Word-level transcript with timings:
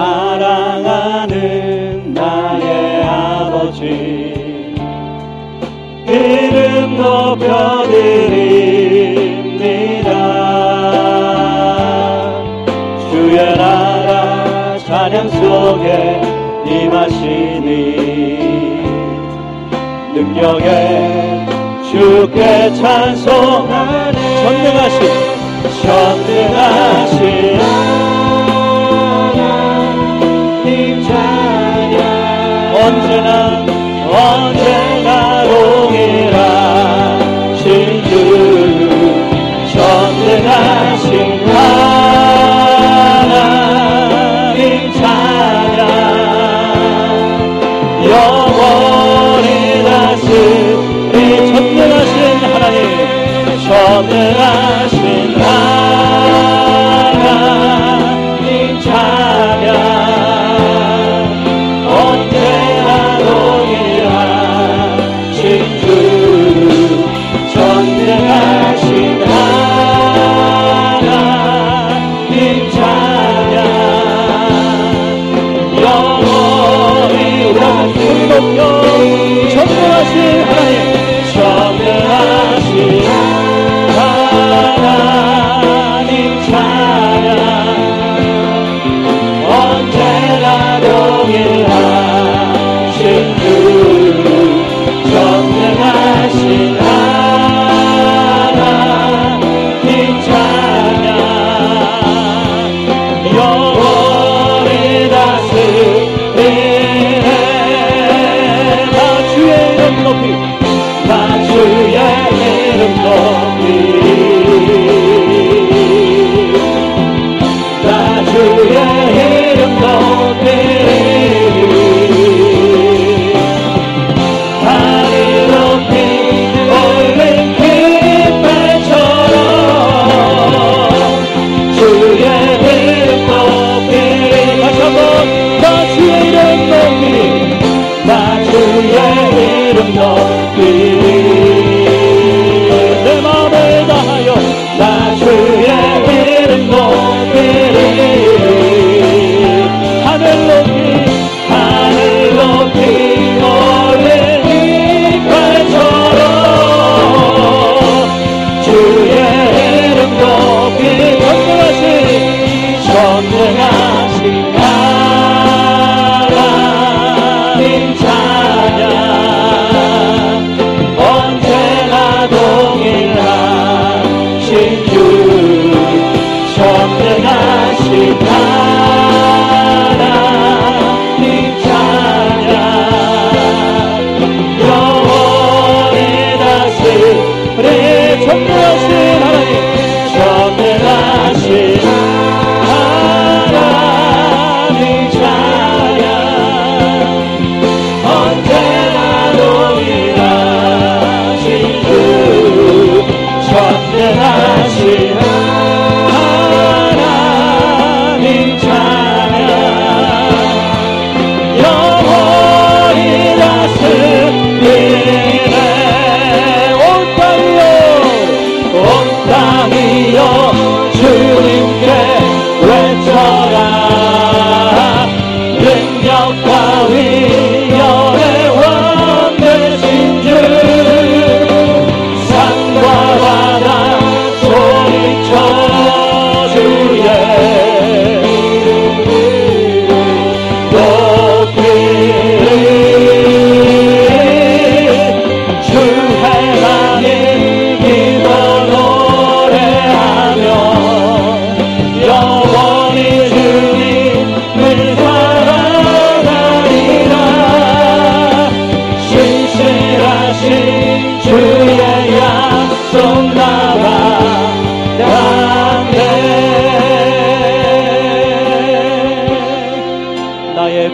사랑하는 0.00 1.34
나의 2.14 3.04
아버지. 3.04 3.84
이름 6.06 6.96
높여드립니다. 6.96 7.50
주의 13.10 13.36
나라 13.58 14.78
찬양 14.78 15.28
속에 15.28 16.22
임하시니 16.64 17.68
능력에 20.14 21.46
주께 21.90 22.72
찬송하네. 22.74 24.18
전능하신 24.44 24.98
전능하신 25.82 27.49
on. 34.30 34.54
Yeah. 34.54 34.89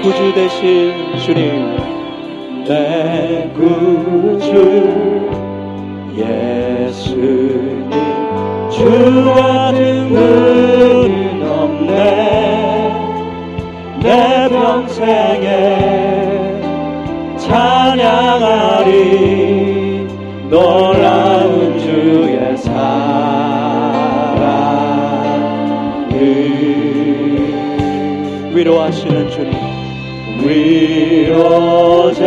구주 0.02 0.34
되신 0.34 1.18
주님 1.18 1.76
내 2.64 3.50
구주 3.54 4.50
예수님 6.16 7.90
주 8.70 8.84
같은 9.24 10.08
분은 10.08 11.42
없네. 11.50 11.96
내 14.02 14.48
평생에 14.50 15.56
찬양하리 17.38 18.94
놀라운 20.50 21.78
주의 21.78 22.56
사랑을. 22.56 23.46
위로하시는 28.54 29.30
주님 29.30 29.75
위로자 30.46 32.24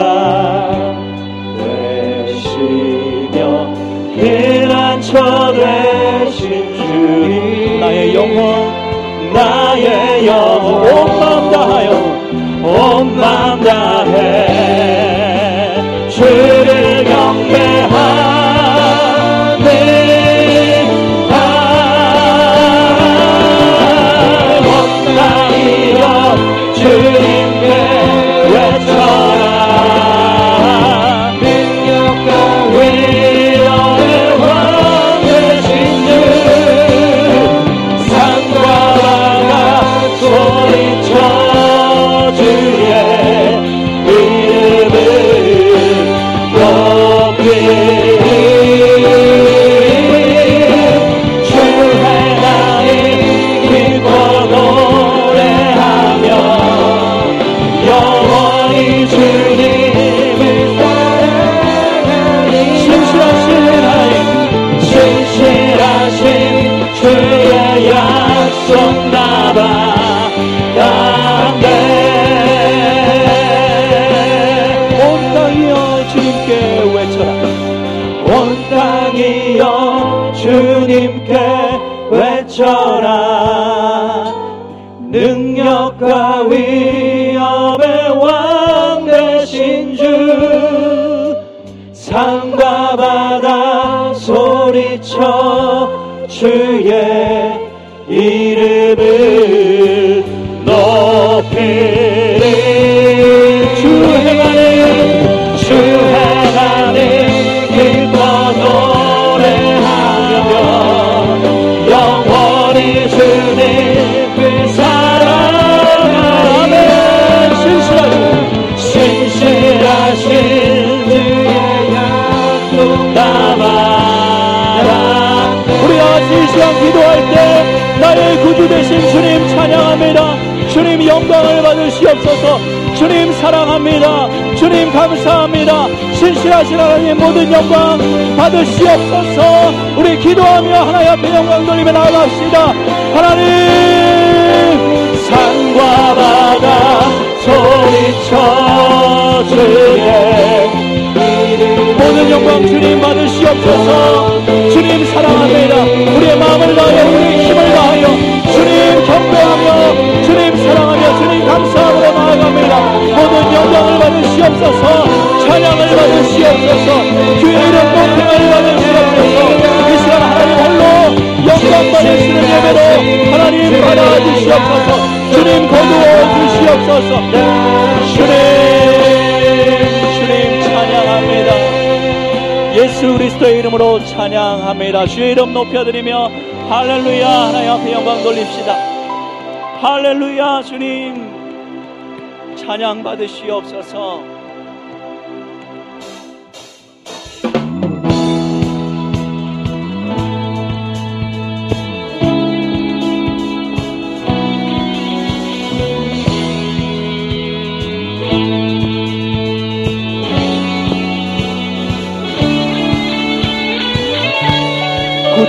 되시며 1.57 3.73
피난처 4.15 5.53
되신 5.53 6.75
주님. 6.75 7.79
나의 7.79 8.13
영혼 8.13 9.33
나의 9.33 10.27
영혼. 10.27 10.83
온 10.83 11.19
마음 11.19 11.51
다하여 11.51 11.91
온 12.61 13.17
마음 13.17 13.61
다 13.61 13.98
높 101.67 102.08
받으시옵소서. 132.09 132.59
주님 132.95 133.31
사랑합니다. 133.33 134.55
주님 134.55 134.91
감사합니다. 134.91 135.87
신실하신 136.15 136.79
하나님 136.79 137.17
모든 137.17 137.51
영광 137.51 137.97
받으시옵소서. 138.37 139.71
우리 139.97 140.17
기도하며 140.19 140.83
하나님 140.85 141.09
앞에 141.11 141.35
영광 141.35 141.65
돌리며 141.65 141.91
나아갑시다. 141.91 142.73
하나님 143.13 143.47
산과 145.27 146.15
바다 146.15 147.01
소리쳐 147.45 148.31
주의 149.49 150.69
모든 151.97 152.31
영광 152.31 152.65
주님 152.65 153.01
받으시옵소서 153.01 154.28
받으시옵소서. 164.59 164.83
찬양을 165.47 165.79
받으시옵소서. 165.95 167.03
이름 167.03 167.75
높임을 167.95 168.31
받으시옵소서. 168.51 169.37
이 169.89 169.97
시간 169.97 170.11
하나님 170.21 170.51
홀로 170.59 170.83
영광 171.47 171.73
받으시는 171.91 172.37
예배로 172.43 172.79
하나님 173.31 173.57
받아주시옵소서. 173.81 174.89
주님 175.31 175.49
거두어 175.69 176.05
주시옵소서. 176.35 177.11
주님 178.13 178.31
주님 180.19 180.31
찬양합니다. 180.63 181.49
예수 182.75 183.13
그리스도의 183.13 183.59
이름으로 183.59 184.05
찬양합니다. 184.05 185.07
주의 185.07 185.31
이름 185.31 185.53
높여드리며 185.53 186.29
할렐루야 186.69 187.27
하나님 187.27 187.71
앞에 187.71 187.91
영광 187.93 188.21
돌립시다. 188.23 188.75
할렐루야 189.81 190.63
주님. 190.63 191.29
찬양 192.57 193.03
받으시옵소서. 193.03 194.38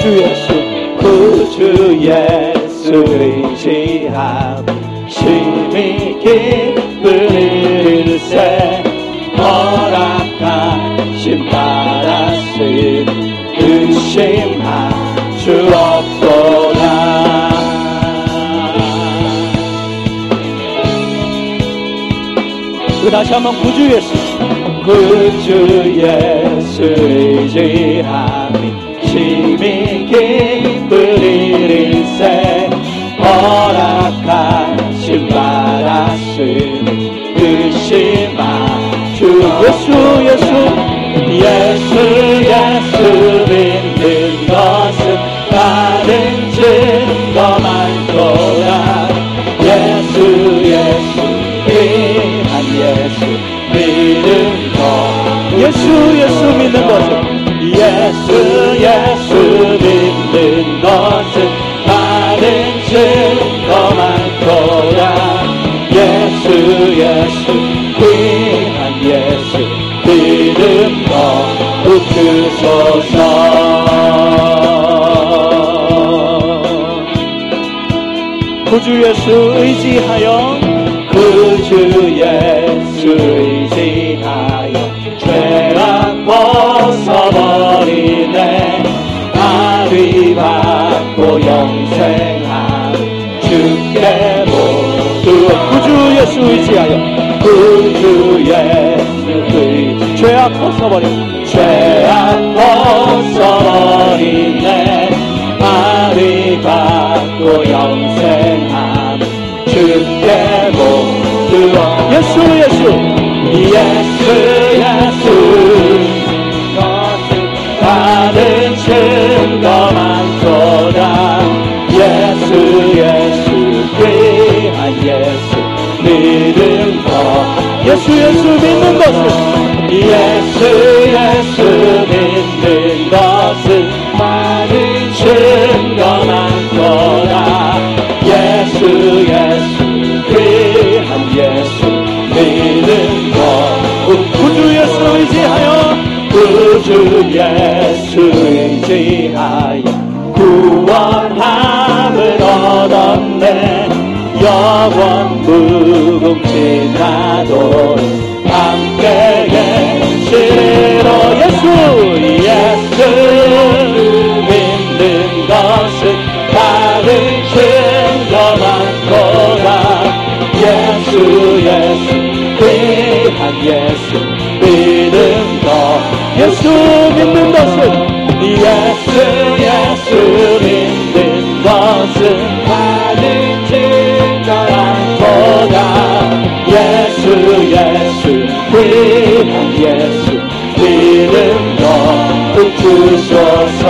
구주 0.01 0.23
예수 0.23 0.49
구주 0.97 1.61
예수 2.01 2.89
의 2.95 3.55
지함. 3.55 4.65
심히 5.07 6.19
기쁘릴세 6.19 8.35
허락하신 9.37 11.47
바라신 11.51 13.07
의심할 13.59 14.91
수 15.37 15.69
없도다 15.69 16.81
그 23.03 23.11
다시 23.11 23.35
한번 23.35 23.55
구주 23.61 23.91
예수 23.91 24.15
구주 24.83 25.93
예수 25.99 26.85
의 26.85 27.51
지함이 27.51 28.89
심히 29.11 29.80
드시마. 37.37 38.41
주 39.15 39.21
예수 39.63 39.93
예수 40.25 40.49
예수 41.31 41.93
예수 42.43 42.97
믿는 43.49 44.47
것은 44.47 45.01
다른 45.51 46.51
증거만 46.53 47.67
거야 48.07 48.69
예수 49.63 50.17
예수 50.65 51.15
이한 51.69 52.51
예수 52.75 53.19
믿는 53.73 54.73
것. 54.73 54.81
예수 55.59 55.83
예수 56.17 56.41
믿는 56.57 56.77
것은 56.89 57.11
예수 57.63 58.29
예수 58.81 59.29
믿는 59.79 60.81
것은 60.81 61.35
다른 61.87 62.43
증 62.89 63.30
거두소서. 72.59 73.17
구주 78.67 79.03
예수 79.03 79.31
의지하여 79.57 80.59
구주 81.11 82.15
예수 82.17 83.09
의지하여 83.19 84.73
죄악 85.19 86.25
벗어버리네. 87.05 88.39
아리 89.35 90.35
받고 90.35 91.41
영생함 91.41 92.93
주께 93.41 94.45
모두 94.47 95.27
구주 95.71 95.89
예수 96.21 96.41
의지하여 96.41 96.95
구주 97.41 98.45
예수 98.47 99.31
의지 99.31 100.17
죄악 100.17 100.53
벗어버려 100.53 101.05
죄 101.09 101.40
받고 107.41 107.71
영생함 107.71 109.19
주께 109.67 110.71
모두 110.73 111.73
예수 112.13 112.35
예수. 112.59 112.83
예수 113.57 114.21
예수. 114.77 115.25
다른 117.81 118.77
증거 118.77 119.67
많도다. 119.93 121.01
예수 121.93 122.47
예수 122.97 123.49
귀한 123.97 124.79
예수 125.03 125.51
믿음 126.03 127.03
거 127.05 127.09
예수 127.87 128.07
예수 128.13 128.40
영원 154.91 155.41
무궁지나도 155.43 157.53
함께 158.45 159.47
계시리로 159.49 161.09
예수 161.41 161.65
예수 162.45 162.99
믿는 164.49 165.01
것은 165.47 166.01
다른 166.53 167.09
많도다. 168.61 169.69
예수 170.57 171.09
예수 171.61 172.07
귀한 172.59 173.41
예수 173.65 174.09
믿는 174.61 175.15
것. 175.61 175.65
예수 176.37 176.63
믿는 177.15 177.37
것은 177.53 177.79
예수 178.43 179.11
예수 179.61 180.11
믿는 180.61 180.80
예수 187.21 187.37
예수 187.71 188.29
귀한 188.73 189.55
예수 189.75 190.33
믿는 190.77 191.77
것 191.77 191.85
주소서. 192.77 193.85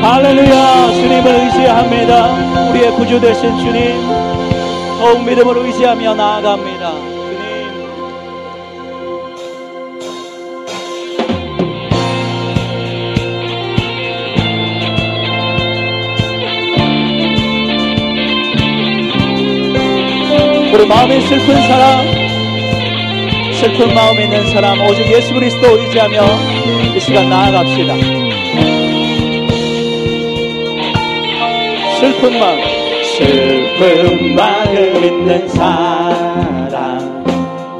할렐루야 0.00 0.92
주님을 0.92 1.26
의지합니다. 1.44 2.68
우리의 2.70 2.90
구주 2.92 3.20
되신 3.20 3.58
주님 3.58 4.08
더욱 4.98 5.22
믿음으로 5.24 5.64
의지하며 5.66 6.14
나아갑니다 6.14 6.77
우리 20.72 20.86
마음에 20.86 21.20
슬픈 21.20 21.54
사람 21.62 22.06
슬픈 23.52 23.94
마음에 23.94 24.24
있는 24.24 24.52
사람 24.52 24.80
오직 24.86 25.10
예수 25.12 25.32
그리스도 25.34 25.78
의지하며 25.78 26.20
이 26.94 27.00
시간 27.00 27.28
나아갑시다. 27.28 27.94
슬픈 31.98 32.38
마음 32.38 32.60
슬픈 33.02 34.36
마음 34.36 35.04
있는 35.04 35.48
사람 35.48 37.24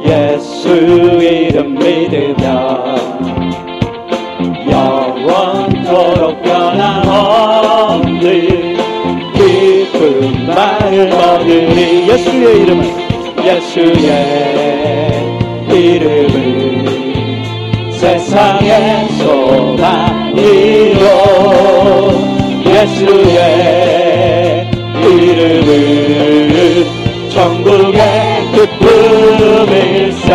예수 0.05 0.69
이름 0.75 1.75
믿으며 1.75 3.38
마음 10.89 11.13
얻으리 11.13 12.09
예수의 12.09 12.63
이름을 12.63 12.83
예수의 13.45 14.11
이름을 15.69 16.87
세상의 17.93 19.09
소망이로 19.19 20.47
예수의 22.65 23.39
이름은 25.03 26.87
천국의 27.33 28.01
기쁨일세 28.55 30.27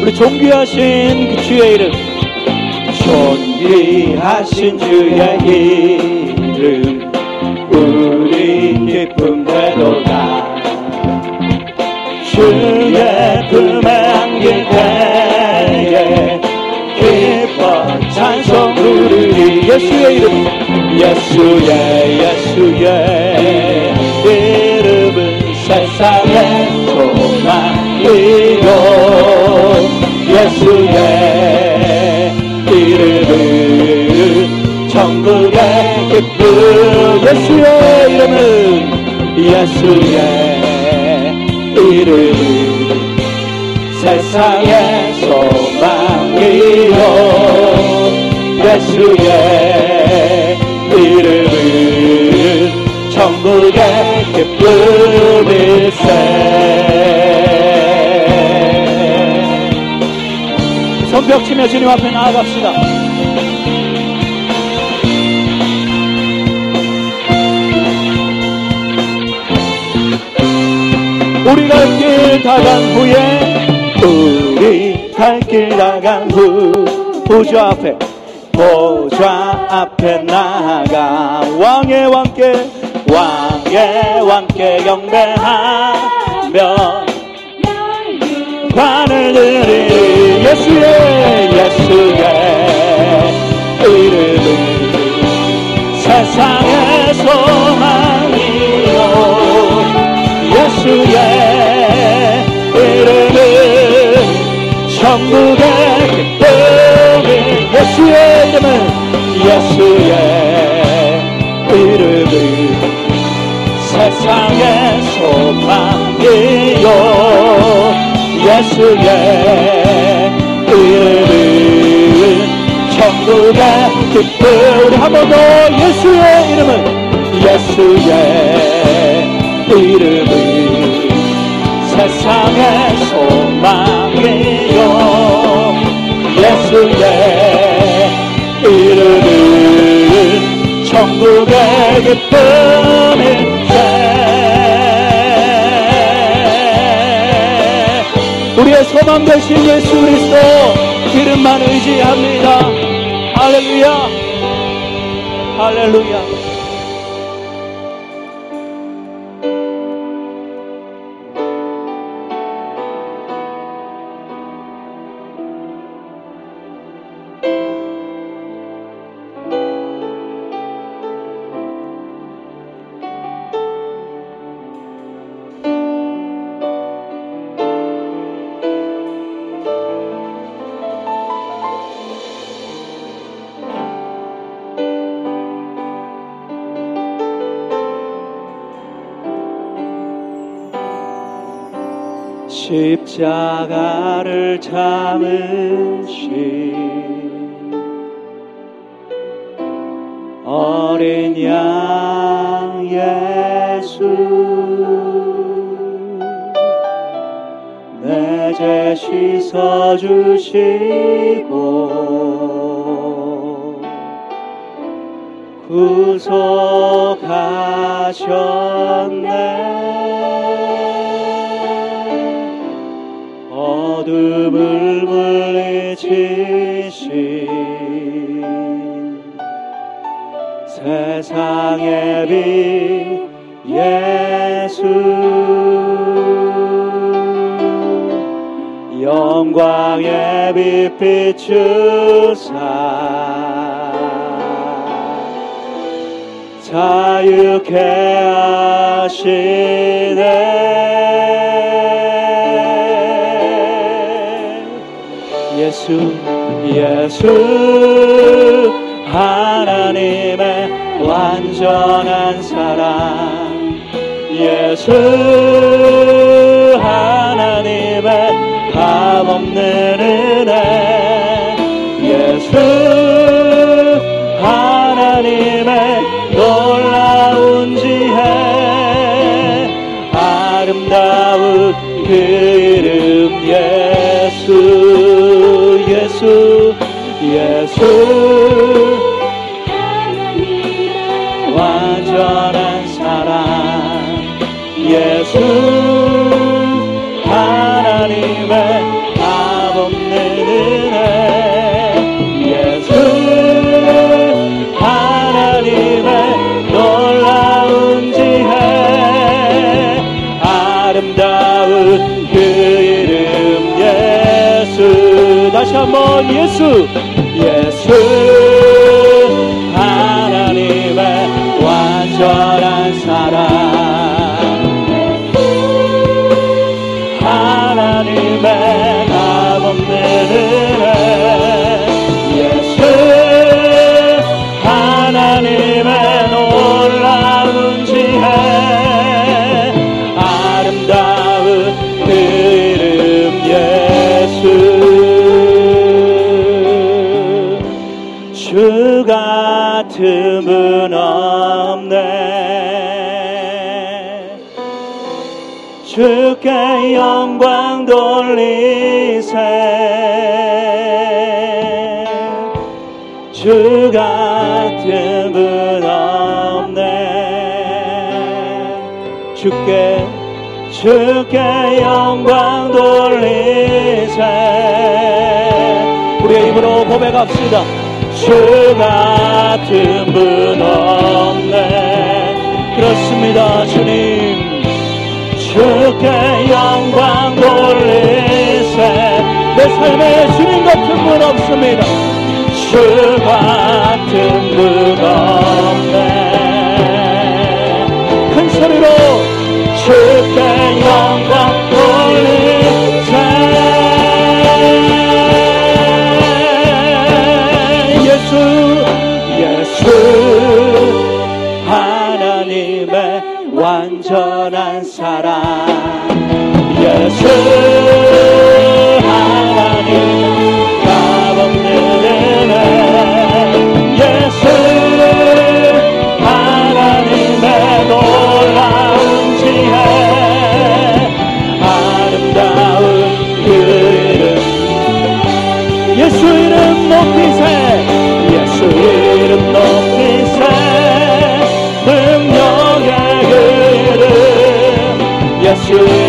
우리 0.00 0.14
존귀하신 0.14 1.34
그 1.34 1.42
주의 1.42 1.74
이름 1.74 1.90
존 3.02 3.43
귀하신 3.66 4.78
주의 4.78 5.38
이름 5.42 7.10
우리 7.70 8.74
기쁨 8.84 9.42
되도다. 9.42 10.54
주의 12.30 13.48
품에 13.48 13.88
안길 13.90 14.68
때에 14.68 16.40
기뻐 16.98 17.86
찬송 18.10 18.74
부르리 18.74 19.66
예수의 19.66 20.16
이름 20.16 20.46
예수의 21.00 22.20
예수의 22.20 23.94
이름은 24.26 25.54
세상의 25.64 26.36
소망이요. 26.88 28.68
예수의 30.28 31.33
예수의 37.24 38.12
이름은 38.14 38.38
예수의 39.38 40.18
이름은 41.76 43.14
세상의 44.00 45.14
소망이요. 45.20 46.98
예수의 48.64 49.26
이름은 50.92 51.50
천국의 53.10 53.80
기쁨일세. 54.34 56.04
손뼉 61.10 61.44
치며 61.44 61.68
주님 61.68 61.88
앞에 61.88 62.10
나아갑시다 62.10 63.03
우리 71.46 71.68
갈 71.68 71.84
길 71.98 72.42
다 72.42 72.56
간 72.56 72.82
후에 72.94 73.14
우리 74.02 75.12
갈길 75.12 75.76
나간 75.76 76.30
후 76.30 76.72
보좌 77.26 77.68
앞에 77.68 77.96
보좌 78.52 79.66
앞에 79.68 80.22
나가 80.24 81.42
왕의 81.58 82.06
왕께 82.06 82.70
왕의 83.12 84.22
왕께 84.22 84.78
경배하며 84.84 86.58
관을 88.74 89.32
들이 89.32 90.44
예수의 90.44 91.50
예수의 91.52 92.24
이름을 93.80 94.36
세상의 96.00 97.14
소 97.14 97.22
천국의 105.24 105.64
기쁨이 106.10 107.28
예수의 107.72 108.16
이름은 108.48 108.66
예수의 109.46 110.12
이름은 111.70 112.32
세상의 113.90 114.62
소망이요. 115.14 116.86
예수의 118.44 119.08
이름은 120.68 121.32
천국의 122.90 123.60
기쁨 124.12 124.42
우리 124.86 124.92
한번 124.96 125.16
더 125.30 125.34
예수의 125.78 126.24
이름은 126.52 126.70
예수의 127.42 128.10
이름은 129.70 130.43
세상의 132.24 132.96
소망이요. 133.04 134.78
예수의 136.38 137.04
이름은 138.62 139.26
천국의 140.86 142.02
기쁨일세. 142.02 143.72
우리의 148.56 148.84
소망 148.84 149.22
되신 149.26 149.62
예수 149.66 150.00
그리스도 150.00 150.36
이름만 151.14 151.60
의지합니다. 151.60 152.46
할렐루야. 153.34 154.08
할렐루야 155.58 156.33
십자가를 192.54 194.30
참으신 194.60 195.34
어린 200.44 201.42
양 201.42 202.80
예수 202.86 204.04
내 208.02 208.52
죄 208.54 208.94
씻어주시고 208.94 210.04
구속하셨네 218.86 219.73
세상의 231.34 232.28
빛 232.28 233.28
예수. 233.66 234.84
영광의 239.02 240.54
빛 240.54 240.96
비추사. 240.96 242.54
자유케 246.62 247.74
하시네. 249.02 249.34
예수 255.58 256.14
예수 256.66 257.24
하나님 259.06 260.23
의 262.04 262.14
완전한 262.14 262.42
사랑. 262.42 263.80
예수 264.32 264.92
하나님의 266.80 268.70
값없는 268.72 270.00
은혜. 270.00 271.56
예수 272.02 272.56
하나님의 274.42 276.02
놀라운 276.32 277.76
지혜. 277.76 278.20
아름다운 280.12 281.74
그 282.06 282.12
이름 282.12 283.32
예수 283.46 284.50
예수 285.88 286.74
예수 287.22 288.33
사랑 322.92 323.73
주 363.44 363.90
같은 363.92 365.30
분 365.30 365.84
없네. 365.84 366.80
주께 369.34 370.06
주께 370.72 371.82
영광 371.82 372.72
돌리세. 372.72 374.22
우리의 376.22 376.48
입으로 376.48 376.86
고백합시다. 376.86 377.62
주 378.14 378.74
같은 378.78 380.06
분 380.06 380.62
없네. 380.62 381.56
그렇습니다 382.76 383.66
주님. 383.66 384.62
주께 385.36 386.08
영광 386.50 387.36
돌리세. 387.36 388.78
내 389.58 389.68
삶에 389.68 390.32
주님 390.32 390.64
같은 390.64 390.96
분 391.04 391.20
없습니다. 391.20 392.23
그 392.74 393.16
같은 393.20 394.10
분 394.50 394.98
없네. 394.98 395.96
큰 398.34 398.50
소리로 398.50 398.86
주께 399.84 400.38
영광 400.80 401.32
돌리세 401.70 403.12
예수 408.02 408.30
예수 409.38 409.78
하나님의 411.68 412.92
완전한 413.52 414.82
사랑. 414.82 415.30
예수. 416.80 418.33
you. 445.74 446.03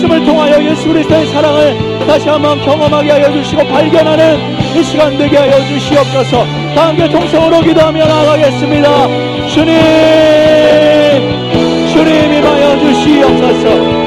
말씀을 0.00 0.24
통하여 0.24 0.62
예수 0.64 0.88
그리스도의 0.88 1.26
사랑을 1.28 1.76
다시 2.06 2.28
한번 2.28 2.60
경험하게 2.62 3.10
하여 3.10 3.32
주시고 3.32 3.66
발견하는 3.66 4.38
이 4.74 4.82
시간 4.82 5.16
되게 5.16 5.36
하여 5.36 5.60
주시옵소서. 5.66 6.46
다 6.74 6.88
함께 6.88 7.08
통성으로 7.08 7.60
기도하며 7.60 8.06
나가겠습니다. 8.06 9.08
주님 9.48 9.74
주님 11.92 12.32
임하여 12.32 12.78
주시옵소서. 12.78 13.99